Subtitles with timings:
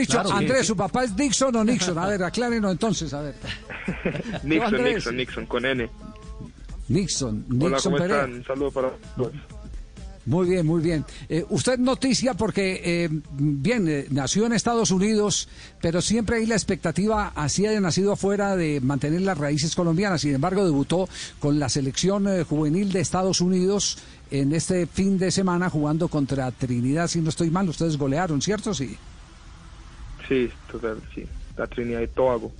[0.00, 0.66] Dicho, Claro, Andrés, sí.
[0.68, 1.98] ¿su papá es Dixon o Nixon?
[1.98, 3.34] A ver, aclárenos entonces, a ver.
[4.44, 4.94] Nixon, Andrés.
[4.94, 5.88] Nixon, Nixon, con N.
[6.88, 8.16] Nixon, Hola, Nixon ¿cómo Perea.
[8.16, 8.34] están?
[8.34, 9.32] Un saludo para todos.
[10.26, 11.06] Muy bien, muy bien.
[11.30, 15.48] Eh, usted noticia porque, eh, bien, eh, nació en Estados Unidos,
[15.80, 20.20] pero siempre hay la expectativa, así haya nacido afuera, de mantener las raíces colombianas.
[20.20, 21.08] Sin embargo, debutó
[21.40, 23.96] con la selección eh, juvenil de Estados Unidos
[24.30, 27.08] en este fin de semana jugando contra Trinidad.
[27.08, 28.74] Si no estoy mal, ustedes golearon, ¿cierto?
[28.74, 28.98] Sí.
[30.28, 31.24] Sí, total, sí.
[31.56, 32.52] La Trinidad y Tobago.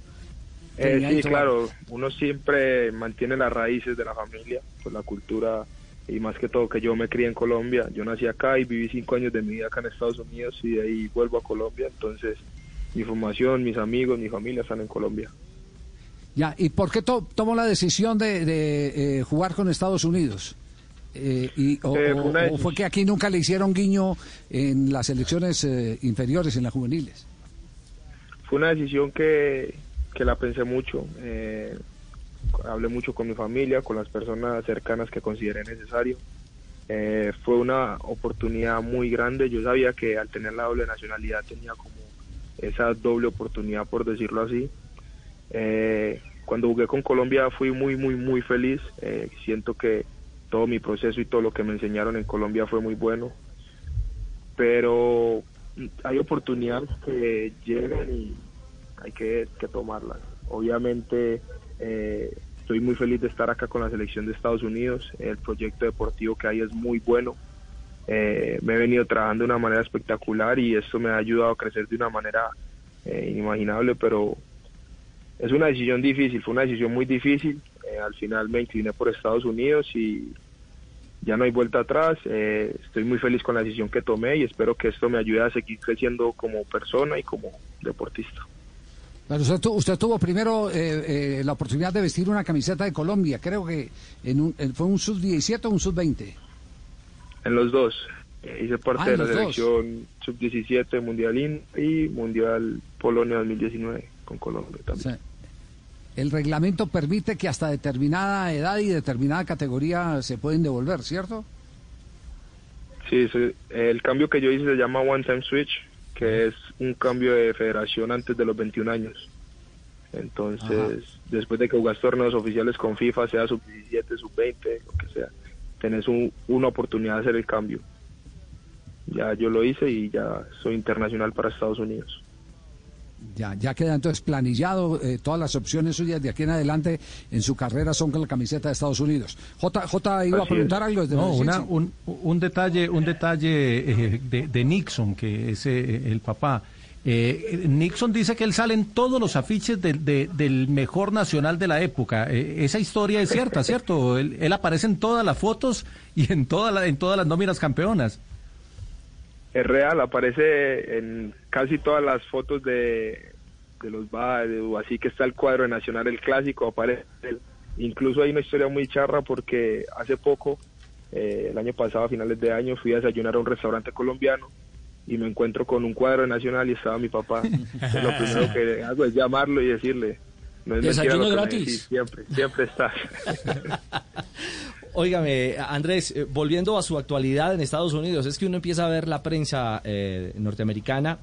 [0.76, 5.66] Eh, sí, claro, uno siempre mantiene las raíces de la familia, pues la cultura
[6.06, 7.88] y más que todo que yo me crié en Colombia.
[7.94, 10.70] Yo nací acá y viví cinco años de mi vida acá en Estados Unidos y
[10.76, 11.88] de ahí vuelvo a Colombia.
[11.88, 12.38] Entonces,
[12.94, 15.30] mi formación, mis amigos, mi familia están en Colombia.
[16.34, 20.54] Ya, ¿y por qué to- tomó la decisión de, de, eh, jugar con Estados Unidos?
[21.14, 24.16] Eh, y, o, Eh, fue o- fue que aquí nunca le hicieron guiño
[24.48, 27.26] en las elecciones eh, inferiores, en las juveniles?
[28.48, 29.74] Fue una decisión que,
[30.14, 31.06] que la pensé mucho.
[31.18, 31.76] eh,
[32.64, 36.16] hablé mucho con mi familia, con las personas cercanas que consideré necesario.
[36.88, 39.50] Eh, fue una oportunidad muy grande.
[39.50, 41.94] Yo sabía que al tener la doble nacionalidad tenía como
[42.56, 44.70] esa doble oportunidad, por decirlo así.
[45.50, 48.80] Eh, cuando jugué con Colombia fui muy, muy, muy feliz.
[49.44, 50.06] Siento que
[50.48, 53.30] todo mi proceso y todo lo que me enseñaron en Colombia fue muy bueno.
[54.56, 55.42] Pero
[56.04, 58.34] hay oportunidades que llegan y
[59.02, 60.18] hay que, tomarlas.
[60.48, 61.40] Obviamente
[61.78, 65.10] eh, estoy muy feliz de estar acá con la selección de Estados Unidos.
[65.18, 67.36] El proyecto deportivo que hay es muy bueno.
[68.06, 71.56] Eh, me he venido trabajando de una manera espectacular y esto me ha ayudado a
[71.56, 72.48] crecer de una manera
[73.04, 74.36] eh, inimaginable, pero
[75.38, 77.60] es una decisión difícil, fue una decisión muy difícil.
[77.90, 80.32] Eh, al final me incliné por Estados Unidos y
[81.22, 82.18] ya no hay vuelta atrás.
[82.24, 85.42] Eh, estoy muy feliz con la decisión que tomé y espero que esto me ayude
[85.42, 87.50] a seguir creciendo como persona y como
[87.82, 88.42] deportista.
[89.28, 92.92] Pero usted, tu- usted tuvo primero eh, eh, la oportunidad de vestir una camiseta de
[92.94, 93.90] Colombia, creo que
[94.24, 96.34] en un, en- fue un sub-17 o un sub-20.
[97.44, 97.94] En los dos.
[98.42, 104.80] Eh, hice parte Ah, de la selección sub-17 Mundialín y Mundial Polonia 2019 con Colombia
[104.84, 105.02] también.
[105.02, 105.18] sea,
[106.20, 111.44] el reglamento permite que hasta determinada edad y determinada categoría se pueden devolver, ¿cierto?
[113.08, 115.70] Sí, sí, el cambio que yo hice se llama One Time Switch,
[116.14, 119.28] que es un cambio de federación antes de los 21 años.
[120.12, 125.28] Entonces, después de que jugás torneos oficiales con FIFA, sea sub-17, sub-20, lo que sea,
[125.80, 127.78] tenés un- una oportunidad de hacer el cambio.
[129.06, 132.22] Ya yo lo hice y ya soy internacional para Estados Unidos.
[133.36, 136.98] Ya, ya queda entonces planillado, eh, todas las opciones suyas de aquí en adelante
[137.30, 139.38] en su carrera son con la camiseta de Estados Unidos.
[139.60, 143.78] J, J iba a preguntar algo desde No, una, un, un detalle, un detalle
[144.14, 146.62] eh, de, de Nixon, que es eh, el papá.
[147.04, 151.58] Eh, Nixon dice que él sale en todos los afiches del- de- del mejor nacional
[151.58, 152.24] de la época.
[152.24, 154.18] Esa historia es cierta, ¿cierto?
[154.18, 155.86] Él, él aparece en todas las fotos
[156.16, 158.18] y en, toda la- en todas las nóminas campeonas.
[159.58, 163.32] Es real, aparece en casi todas las fotos de,
[163.82, 167.04] de los o así que está el cuadro de Nacional, el clásico, aparece.
[167.76, 170.60] Incluso hay una historia muy charra porque hace poco,
[171.10, 174.48] eh, el año pasado, a finales de año, fui a desayunar a un restaurante colombiano
[175.08, 177.42] y me encuentro con un cuadro de Nacional y estaba mi papá.
[177.44, 180.20] Entonces, lo primero que hago es llamarlo y decirle,
[180.66, 181.58] no es mentira Desayuno lo que me gratis.
[181.58, 182.92] decís, siempre, siempre estás.
[185.02, 188.88] Óigame, Andrés, eh, volviendo a su actualidad en Estados Unidos, es que uno empieza a
[188.88, 191.18] ver la prensa eh, norteamericana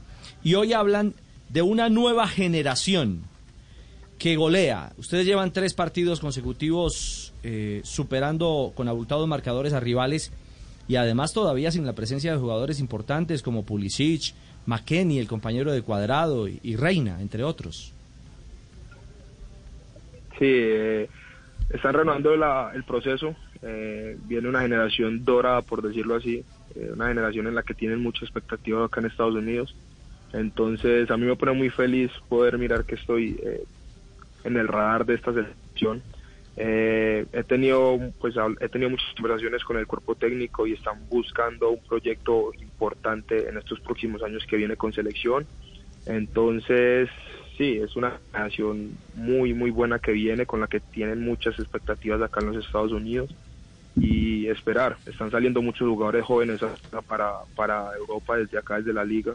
[0.45, 1.13] y hoy hablan
[1.49, 3.23] de una nueva generación
[4.17, 4.93] que golea.
[4.97, 10.31] Ustedes llevan tres partidos consecutivos eh, superando con abultados marcadores a rivales
[10.87, 14.33] y además todavía sin la presencia de jugadores importantes como Pulisic,
[14.67, 17.91] McKenny, el compañero de Cuadrado y, Reina, entre otros.
[20.39, 21.09] Sí, eh,
[21.71, 23.35] están renovando la- el proceso.
[23.67, 26.43] Eh, viene una generación dorada, por decirlo así,
[26.75, 29.75] eh, una generación en la que tienen mucha expectativa acá en Estados Unidos.
[30.33, 33.63] Entonces, a mí me pone muy feliz poder mirar que estoy eh,
[34.43, 36.03] en el radar de esta selección.
[36.57, 41.71] Eh, he tenido pues he tenido muchas conversaciones con el cuerpo técnico y están buscando
[41.71, 45.45] un proyecto importante en estos próximos años que viene con selección
[46.05, 47.09] Entonces,
[47.57, 52.21] sí, es una nación muy, muy buena que viene, con la que tienen muchas expectativas
[52.21, 53.35] acá en los Estados Unidos
[53.95, 54.97] y esperar.
[55.05, 56.59] Están saliendo muchos jugadores jóvenes
[57.07, 59.33] para, para Europa desde acá, desde la liga.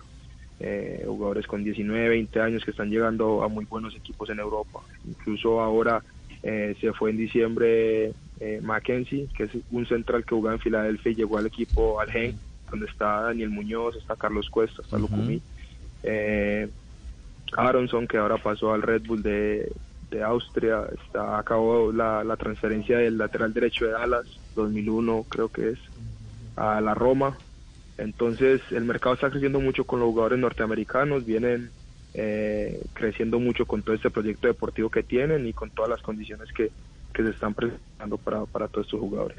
[0.63, 4.81] Eh, jugadores con 19, 20 años que están llegando a muy buenos equipos en Europa.
[5.09, 6.03] Incluso ahora
[6.43, 11.13] eh, se fue en diciembre eh, Mackenzie, que es un central que jugaba en Filadelfia
[11.13, 12.39] y llegó al equipo al Gen,
[12.71, 15.41] donde está Daniel Muñoz, está Carlos Cuesta, está Lucumí.
[16.03, 16.69] Eh,
[17.57, 19.73] Aronson, que ahora pasó al Red Bull de,
[20.11, 24.27] de Austria, está acabó la, la transferencia del lateral derecho de Dallas,
[24.57, 25.79] 2001 creo que es,
[26.57, 27.37] a la Roma.
[27.99, 31.71] Entonces el mercado está creciendo mucho con los jugadores norteamericanos, vienen
[32.15, 36.53] eh, creciendo mucho con todo este proyecto deportivo que tienen y con todas las condiciones
[36.53, 36.71] que,
[37.13, 39.39] que se están presentando para, para todos estos jugadores.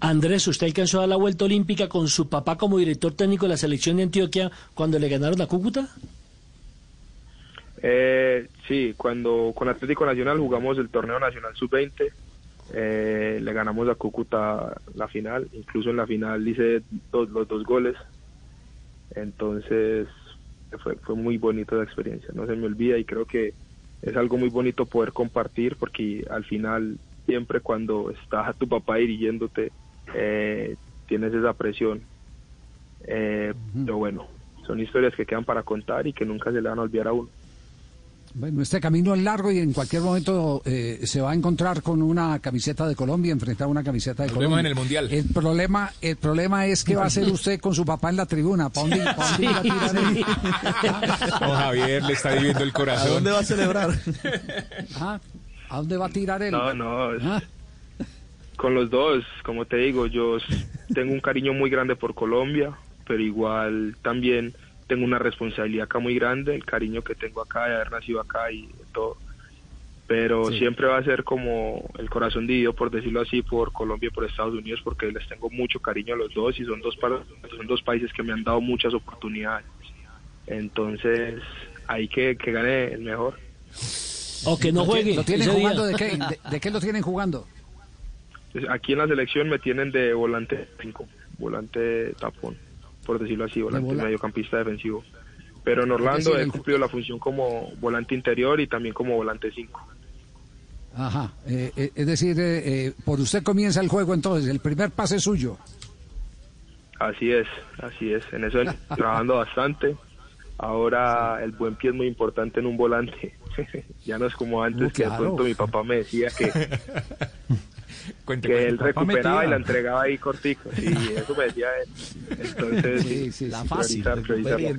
[0.00, 3.50] Andrés, usted alcanzó a dar la vuelta olímpica con su papá como director técnico de
[3.50, 5.88] la selección de Antioquia cuando le ganaron a Cúcuta.
[7.82, 12.12] Eh, sí, cuando con Atlético Nacional jugamos el torneo nacional sub-20,
[12.72, 16.82] eh, le ganamos a Cúcuta la final, incluso en la final hice
[17.12, 17.96] dos, los dos goles,
[19.10, 20.08] entonces
[20.82, 23.54] fue, fue muy bonita la experiencia, no se me olvida y creo que
[24.02, 28.96] es algo muy bonito poder compartir porque al final siempre cuando estás a tu papá
[28.96, 29.72] dirigiéndote
[30.14, 30.76] eh,
[31.06, 32.02] tienes esa presión,
[33.06, 34.26] eh, pero bueno,
[34.66, 37.12] son historias que quedan para contar y que nunca se le van a olvidar a
[37.12, 37.28] uno.
[38.38, 42.02] Bueno, este camino es largo y en cualquier momento eh, se va a encontrar con
[42.02, 44.56] una camiseta de Colombia, enfrentar a una camiseta de Nos Colombia.
[44.56, 45.08] vemos en el Mundial.
[45.10, 48.26] El problema, el problema es qué va a hacer usted con su papá en la
[48.26, 48.68] tribuna.
[48.68, 50.24] ¿Para dónde, pa' dónde va a tirar él?
[51.40, 53.08] Don Javier le está viviendo el corazón.
[53.08, 53.90] ¿A dónde va a celebrar?
[54.94, 55.20] Ajá.
[55.70, 56.52] ¿A dónde va a tirar él?
[56.52, 57.42] No, no, es- Ah,
[58.58, 60.36] con los dos, como te digo, yo
[60.92, 62.72] tengo un cariño muy grande por Colombia,
[63.06, 64.54] pero igual también
[64.86, 68.50] tengo una responsabilidad acá muy grande, el cariño que tengo acá de haber nacido acá
[68.52, 69.16] y de todo.
[70.06, 70.58] Pero Sí.
[70.58, 74.24] siempre va a ser como el corazón dividido, por decirlo así, por Colombia y por
[74.24, 77.24] Estados Unidos, porque les tengo mucho cariño a los dos y son dos, pa-
[77.56, 79.66] son dos países que me han dado muchas oportunidades.
[80.46, 81.42] Entonces,
[81.88, 83.34] hay que, que gane el mejor.
[84.44, 85.16] O que no ¿Lo, juegue.
[85.16, 85.70] lo tienen ese día.
[85.70, 86.04] jugando de qué?
[86.44, 87.46] ¿De, de qué lo tienen jugando?
[88.48, 91.08] Entonces, Aquí en la selección me tienen de volante 5,
[91.38, 92.56] volante tapón,
[93.06, 95.04] por decirlo así, volante vola- mediocampista defensivo.
[95.64, 99.80] Pero en Orlando he cumplido la función como volante interior y también como volante 5.
[100.98, 101.32] Ajá.
[101.46, 104.48] eh, eh, es decir, eh, eh, por usted comienza el juego entonces.
[104.50, 105.58] El primer pase es suyo.
[106.98, 107.46] Así es,
[107.82, 108.24] así es.
[108.32, 108.58] En eso
[108.96, 109.96] trabajando bastante.
[110.58, 113.34] Ahora el buen pie es muy importante en un volante.
[114.06, 116.50] ya no es como antes Uh, que de pronto mi papá me decía que,
[118.26, 119.46] Cuente, que él recuperaba metía.
[119.46, 120.68] y la entregaba ahí cortico.
[120.74, 120.86] Sí,
[121.16, 122.38] eso me decía él.
[122.40, 124.22] Entonces, Sí, sí, La fácil, priorizar-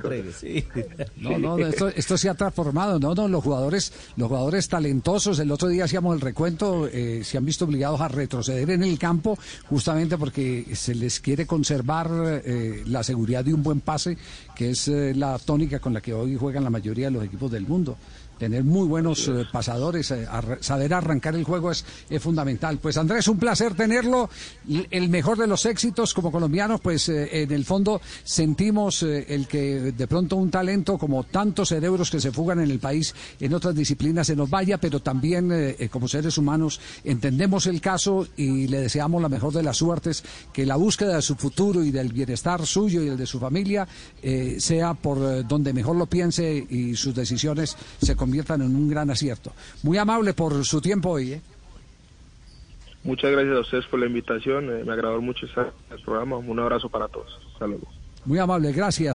[0.01, 0.31] priorizar y.
[0.33, 0.65] Sí.
[1.17, 2.99] No, no, esto, esto se ha transformado.
[2.99, 5.39] No, no, los jugadores, los jugadores talentosos.
[5.39, 8.99] El otro día hacíamos el recuento, eh, se han visto obligados a retroceder en el
[8.99, 12.09] campo justamente porque se les quiere conservar
[12.45, 14.17] eh, la seguridad de un buen pase,
[14.55, 17.49] que es eh, la tónica con la que hoy juegan la mayoría de los equipos
[17.49, 17.97] del mundo.
[18.37, 20.27] Tener muy buenos eh, pasadores, eh,
[20.59, 22.77] saber arrancar el juego es, es fundamental.
[22.77, 24.29] Pues Andrés, un placer tenerlo.
[24.91, 29.91] El mejor de los éxitos como colombianos, pues eh, en el fondo sentimos el que
[29.91, 33.73] de pronto un talento como tantos cerebros que se fugan en el país en otras
[33.75, 39.21] disciplinas se nos vaya, pero también como seres humanos entendemos el caso y le deseamos
[39.21, 43.03] la mejor de las suertes, que la búsqueda de su futuro y del bienestar suyo
[43.03, 43.87] y el de su familia
[44.57, 49.53] sea por donde mejor lo piense y sus decisiones se conviertan en un gran acierto.
[49.83, 51.33] Muy amable por su tiempo hoy.
[51.33, 51.41] ¿eh?
[53.05, 54.65] Muchas gracias a ustedes por la invitación.
[54.69, 56.35] eh, me agradó mucho estar en el programa.
[56.35, 57.39] Un abrazo para todos.
[57.53, 57.87] Hasta luego.
[58.25, 59.16] Muy amable, gracias.